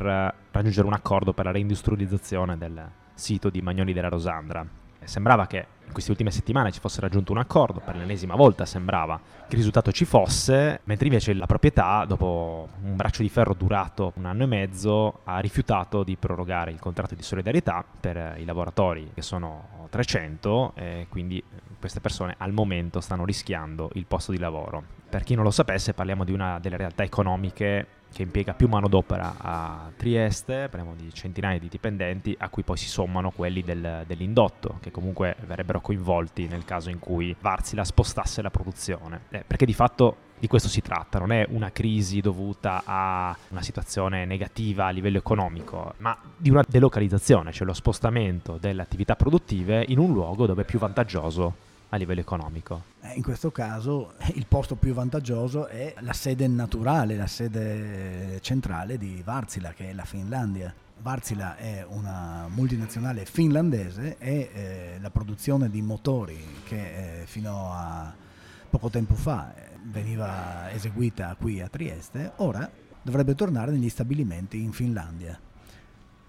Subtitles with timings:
[0.51, 4.67] raggiungere un accordo per la reindustrializzazione del sito di Magnoni della Rosandra,
[5.07, 9.21] sembrava che in queste ultime settimane ci fosse raggiunto un accordo, per l'ennesima volta sembrava
[9.47, 14.13] che il risultato ci fosse, mentre invece la proprietà, dopo un braccio di ferro durato
[14.17, 19.11] un anno e mezzo, ha rifiutato di prorogare il contratto di solidarietà per i lavoratori,
[19.15, 21.43] che sono 300, e quindi
[21.79, 24.83] queste persone al momento stanno rischiando il posto di lavoro.
[25.09, 29.35] Per chi non lo sapesse, parliamo di una delle realtà economiche che impiega più manodopera
[29.37, 34.79] a Trieste, parliamo di centinaia di dipendenti, a cui poi si sommano quelli del, dell'indotto,
[34.81, 39.23] che comunque verrebbero coinvolti nel caso in cui Varsila spostasse la produzione.
[39.31, 43.63] Eh, perché di fatto di questo si tratta, non è una crisi dovuta a una
[43.63, 49.85] situazione negativa a livello economico, ma di una delocalizzazione, cioè lo spostamento delle attività produttive
[49.89, 52.85] in un luogo dove è più vantaggioso a livello economico?
[53.01, 58.99] Eh, in questo caso il posto più vantaggioso è la sede naturale, la sede centrale
[58.99, 60.75] di Varsila, che è la Finlandia.
[61.01, 68.13] Varsila è una multinazionale finlandese e eh, la produzione di motori che eh, fino a
[68.71, 72.69] poco tempo fa eh, veniva eseguita qui a Trieste, ora
[73.03, 75.39] dovrebbe tornare negli stabilimenti in Finlandia.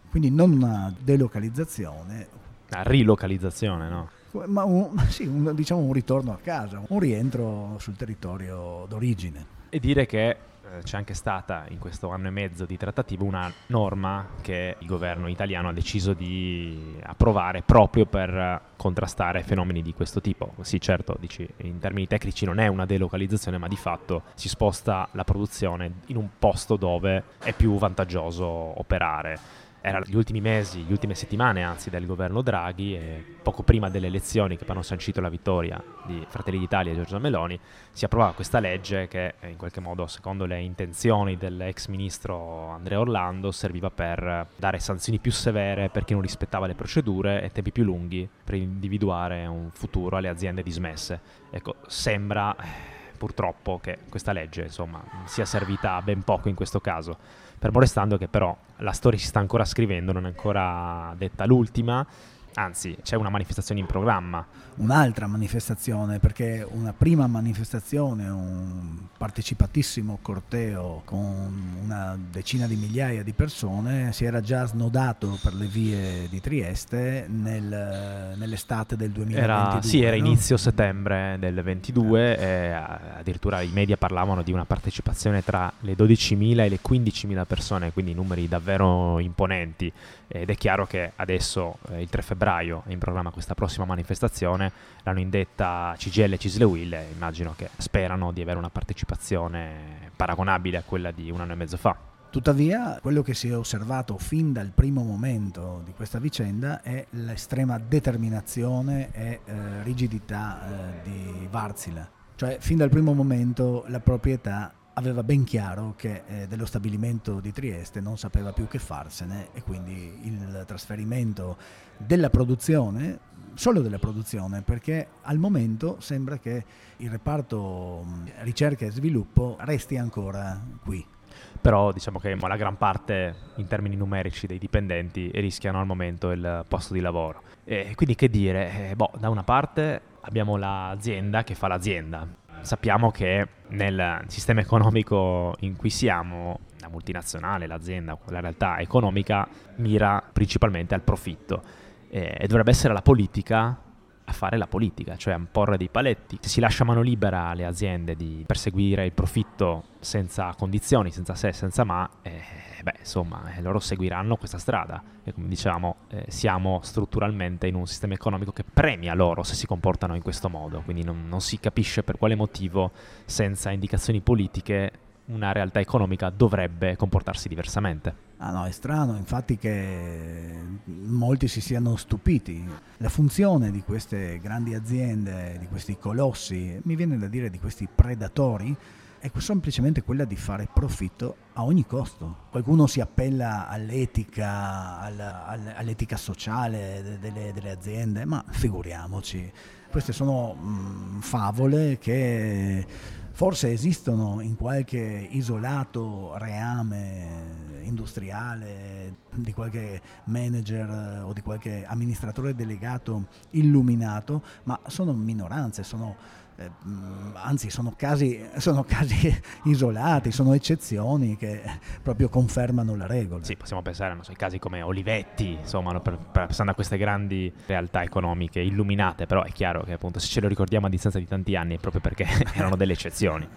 [0.09, 2.27] Quindi non una delocalizzazione.
[2.69, 4.09] Una rilocalizzazione, no?
[4.45, 9.53] Ma un, sì, un, diciamo un ritorno a casa, un rientro sul territorio d'origine.
[9.69, 13.51] E dire che eh, c'è anche stata in questo anno e mezzo di trattativa una
[13.67, 20.21] norma che il governo italiano ha deciso di approvare proprio per contrastare fenomeni di questo
[20.21, 20.53] tipo.
[20.61, 25.07] Sì, certo, dici, in termini tecnici non è una delocalizzazione, ma di fatto si sposta
[25.11, 30.91] la produzione in un posto dove è più vantaggioso operare erano gli ultimi mesi, le
[30.91, 35.29] ultime settimane anzi del governo Draghi e poco prima delle elezioni che hanno sancito la
[35.29, 37.59] vittoria di Fratelli d'Italia e Giorgia Meloni,
[37.91, 43.51] si approvava questa legge che in qualche modo, secondo le intenzioni dell'ex ministro Andrea Orlando,
[43.51, 47.83] serviva per dare sanzioni più severe per chi non rispettava le procedure e tempi più
[47.83, 51.19] lunghi per individuare un futuro alle aziende dismesse.
[51.51, 52.55] Ecco, sembra
[53.15, 57.17] purtroppo che questa legge insomma, sia servita ben poco in questo caso.
[57.57, 62.05] Fermo restando che però la storia si sta ancora scrivendo, non è ancora detta l'ultima
[62.55, 64.45] Anzi, c'è una manifestazione in programma.
[64.75, 73.33] Un'altra manifestazione, perché una prima manifestazione, un partecipatissimo corteo con una decina di migliaia di
[73.33, 79.41] persone, si era già snodato per le vie di Trieste nel, nell'estate del 2022.
[79.41, 80.25] Era, sì, era no?
[80.25, 82.71] inizio settembre del 22 eh.
[82.71, 88.13] addirittura i media parlavano di una partecipazione tra le 12.000 e le 15.000 persone, quindi
[88.13, 89.91] numeri davvero imponenti.
[90.27, 94.71] Ed è chiaro che adesso, eh, il 3 febbraio, febbraio in programma questa prossima manifestazione,
[95.03, 100.83] l'hanno indetta CGL e Cislewill e immagino che sperano di avere una partecipazione paragonabile a
[100.83, 101.97] quella di un anno e mezzo fa.
[102.29, 107.79] Tuttavia, quello che si è osservato fin dal primo momento di questa vicenda è l'estrema
[107.79, 112.07] determinazione e eh, rigidità eh, di Varzila.
[112.35, 117.51] Cioè, fin dal primo momento la proprietà aveva ben chiaro che eh, dello stabilimento di
[117.51, 121.57] Trieste non sapeva più che farsene e quindi il trasferimento
[121.97, 123.19] della produzione,
[123.53, 126.63] solo della produzione, perché al momento sembra che
[126.97, 128.05] il reparto
[128.41, 131.05] ricerca e sviluppo resti ancora qui
[131.59, 136.63] però diciamo che la gran parte in termini numerici dei dipendenti rischiano al momento il
[136.67, 137.41] posto di lavoro.
[137.63, 138.91] E quindi che dire?
[138.91, 142.27] Eh, boh, da una parte abbiamo l'azienda che fa l'azienda.
[142.65, 150.23] Sappiamo che nel sistema economico in cui siamo, la multinazionale, l'azienda, la realtà economica mira
[150.33, 151.61] principalmente al profitto.
[152.09, 153.77] E dovrebbe essere la politica
[154.25, 156.37] a fare la politica, cioè a porre dei paletti.
[156.41, 161.51] Se si lascia mano libera alle aziende di perseguire il profitto senza condizioni, senza se,
[161.53, 162.41] senza ma, eh,
[162.81, 165.01] beh, insomma, eh, loro seguiranno questa strada.
[165.23, 169.65] E come diciamo, eh, siamo strutturalmente in un sistema economico che premia loro se si
[169.65, 172.91] comportano in questo modo, quindi non, non si capisce per quale motivo,
[173.25, 174.91] senza indicazioni politiche,
[175.25, 178.24] una realtà economica dovrebbe comportarsi diversamente.
[178.37, 180.53] Ah no, è strano infatti che
[180.85, 182.67] molti si siano stupiti.
[182.97, 187.87] La funzione di queste grandi aziende, di questi colossi, mi viene da dire di questi
[187.93, 188.75] predatori,
[189.19, 192.43] è semplicemente quella di fare profitto a ogni costo.
[192.51, 199.51] Qualcuno si appella all'etica, all'etica sociale delle, delle aziende, ma figuriamoci,
[199.89, 202.85] queste sono mh, favole che
[203.31, 213.27] forse esistono in qualche isolato reame industriale di qualche manager o di qualche amministratore delegato
[213.51, 216.71] illuminato, ma sono minoranze, sono eh,
[217.33, 221.61] anzi sono casi, sono casi, isolati, sono eccezioni che
[222.01, 223.43] proprio confermano la regola.
[223.43, 227.51] Sì, possiamo pensare a so, casi come Olivetti, insomma, per, per, pensando a queste grandi
[227.65, 231.27] realtà economiche illuminate, però è chiaro che appunto se ce lo ricordiamo a distanza di
[231.27, 233.47] tanti anni è proprio perché erano delle eccezioni.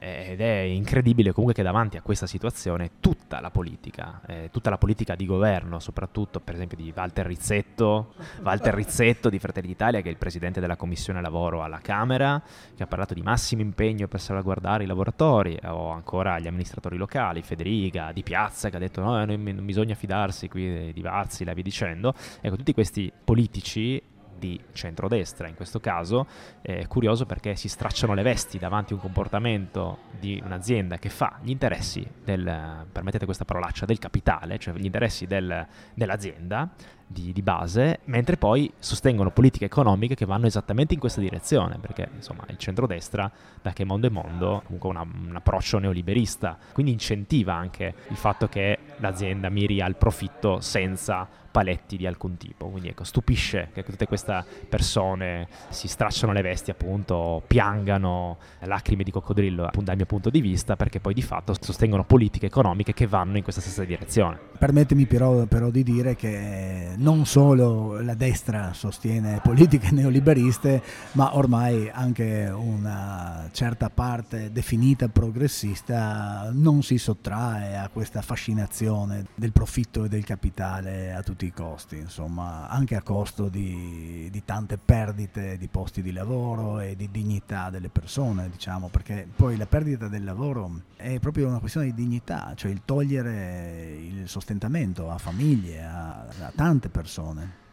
[0.00, 4.78] Ed è incredibile comunque che davanti a questa situazione tutta la politica, eh, tutta la
[4.78, 10.08] politica di governo, soprattutto per esempio di Walter Rizzetto, Walter Rizzetto di Fratelli d'Italia, che
[10.08, 12.40] è il presidente della Commissione Lavoro alla Camera,
[12.76, 17.42] che ha parlato di massimo impegno per salvaguardare i lavoratori, o ancora gli amministratori locali,
[17.42, 22.14] Federica, Di Piazza, che ha detto no, non bisogna fidarsi qui di Varzila, via dicendo.
[22.40, 26.26] Ecco, tutti questi politici di centrodestra in questo caso,
[26.62, 31.38] è curioso perché si stracciano le vesti davanti a un comportamento di un'azienda che fa
[31.42, 36.70] gli interessi del, permettete questa parolaccia, del capitale, cioè gli interessi del, dell'azienda
[37.10, 42.08] di, di, base, mentre poi sostengono politiche economiche che vanno esattamente in questa direzione, perché
[42.14, 43.30] insomma il centrodestra,
[43.62, 48.48] da che mondo è mondo, comunque una, un approccio neoliberista, quindi incentiva anche il fatto
[48.48, 51.26] che l'azienda miri al profitto senza
[51.58, 52.68] paletti di alcun tipo.
[52.68, 59.10] Quindi ecco, stupisce che tutte queste persone si stracciano le vesti, appunto, piangano lacrime di
[59.10, 63.08] coccodrillo, appunto, dal mio punto di vista, perché poi di fatto sostengono politiche economiche che
[63.08, 64.38] vanno in questa stessa direzione.
[64.56, 70.80] Permettimi però, però di dire che non solo la destra sostiene politiche neoliberiste,
[71.12, 79.50] ma ormai anche una certa parte definita progressista non si sottrae a questa fascinazione del
[79.50, 84.78] profitto e del capitale a tutti i costi, insomma, anche a costo di, di tante
[84.78, 90.08] perdite di posti di lavoro e di dignità delle persone, diciamo, perché poi la perdita
[90.08, 95.84] del lavoro è proprio una questione di dignità, cioè il togliere il sostentamento a famiglie,
[95.84, 97.66] a, a tante persone.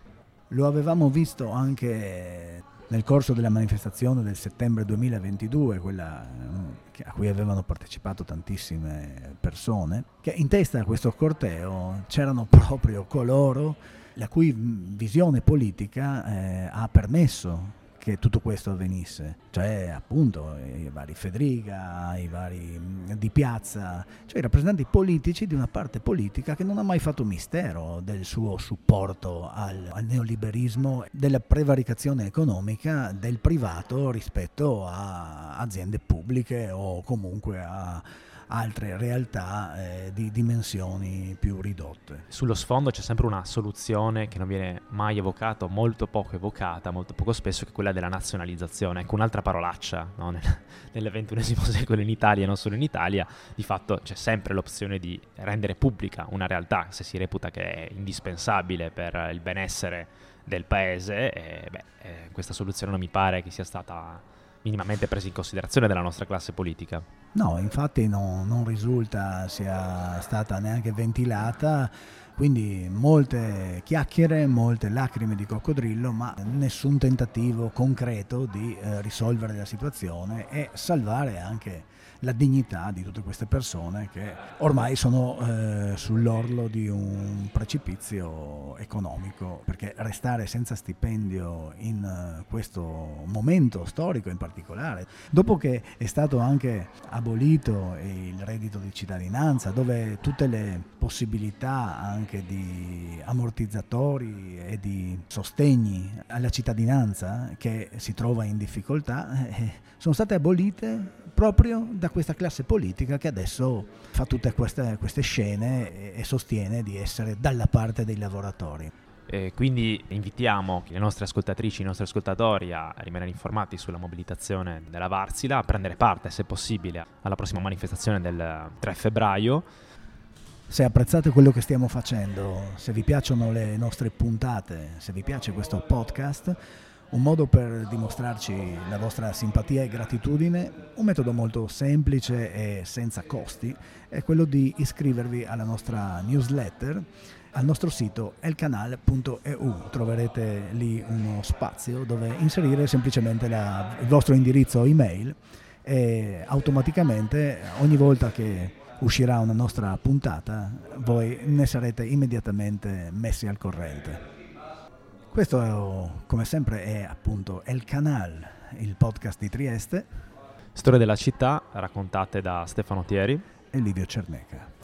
[0.50, 6.24] Lo avevamo visto anche nel corso della manifestazione del settembre 2022, quella
[7.04, 13.76] a cui avevano partecipato tantissime persone, che in testa a questo corteo c'erano proprio coloro
[14.16, 21.16] la cui visione politica eh, ha permesso che tutto questo avvenisse, cioè appunto i vari
[21.16, 26.64] Federica, i vari mm, Di Piazza, cioè i rappresentanti politici di una parte politica che
[26.64, 33.40] non ha mai fatto mistero del suo supporto al, al neoliberismo, della prevaricazione economica del
[33.40, 38.04] privato rispetto a aziende pubbliche o comunque a
[38.48, 42.26] altre realtà eh, di dimensioni più ridotte.
[42.28, 47.14] Sullo sfondo c'è sempre una soluzione che non viene mai evocata, molto poco evocata, molto
[47.14, 49.02] poco spesso, che è quella della nazionalizzazione.
[49.02, 50.32] Ecco, un'altra parolaccia no?
[50.32, 53.26] nel, XXI secolo in Italia e non solo in Italia,
[53.56, 57.88] di fatto c'è sempre l'opzione di rendere pubblica una realtà se si reputa che è
[57.94, 60.08] indispensabile per il benessere
[60.44, 61.32] del paese.
[61.32, 64.22] E, beh, eh, questa soluzione non mi pare che sia stata
[64.62, 67.25] minimamente presa in considerazione dalla nostra classe politica.
[67.36, 71.90] No, infatti no, non risulta sia stata neanche ventilata,
[72.36, 79.66] quindi molte chiacchiere, molte lacrime di coccodrillo, ma nessun tentativo concreto di eh, risolvere la
[79.66, 86.68] situazione e salvare anche la dignità di tutte queste persone che ormai sono eh, sull'orlo
[86.68, 95.06] di un precipizio economico, perché restare senza stipendio in uh, questo momento storico in particolare,
[95.30, 102.25] dopo che è stato anche abolito il reddito di cittadinanza, dove tutte le possibilità anche
[102.46, 110.34] di ammortizzatori e di sostegni alla cittadinanza che si trova in difficoltà, eh, sono state
[110.34, 116.24] abolite proprio da questa classe politica che adesso fa tutte queste, queste scene e, e
[116.24, 118.92] sostiene di essere dalla parte dei lavoratori.
[119.28, 125.08] E quindi invitiamo le nostre ascoltatrici, i nostri ascoltatori a rimanere informati sulla mobilitazione della
[125.08, 129.64] Varsila, a prendere parte, se possibile, alla prossima manifestazione del 3 febbraio.
[130.68, 135.54] Se apprezzate quello che stiamo facendo, se vi piacciono le nostre puntate, se vi piace
[135.54, 136.54] questo podcast,
[137.12, 143.24] un modo per dimostrarci la vostra simpatia e gratitudine, un metodo molto semplice e senza
[143.26, 143.74] costi,
[144.10, 147.02] è quello di iscrivervi alla nostra newsletter
[147.52, 149.90] al nostro sito elcanal.eu.
[149.90, 155.34] Troverete lì uno spazio dove inserire semplicemente la, il vostro indirizzo email
[155.82, 163.58] e automaticamente ogni volta che uscirà una nostra puntata voi ne sarete immediatamente messi al
[163.58, 164.34] corrente.
[165.30, 168.48] Questo, come sempre, è appunto El Canal,
[168.78, 170.06] il podcast di Trieste.
[170.72, 174.75] Storie della città raccontate da Stefano Thieri e Livio Cerneca.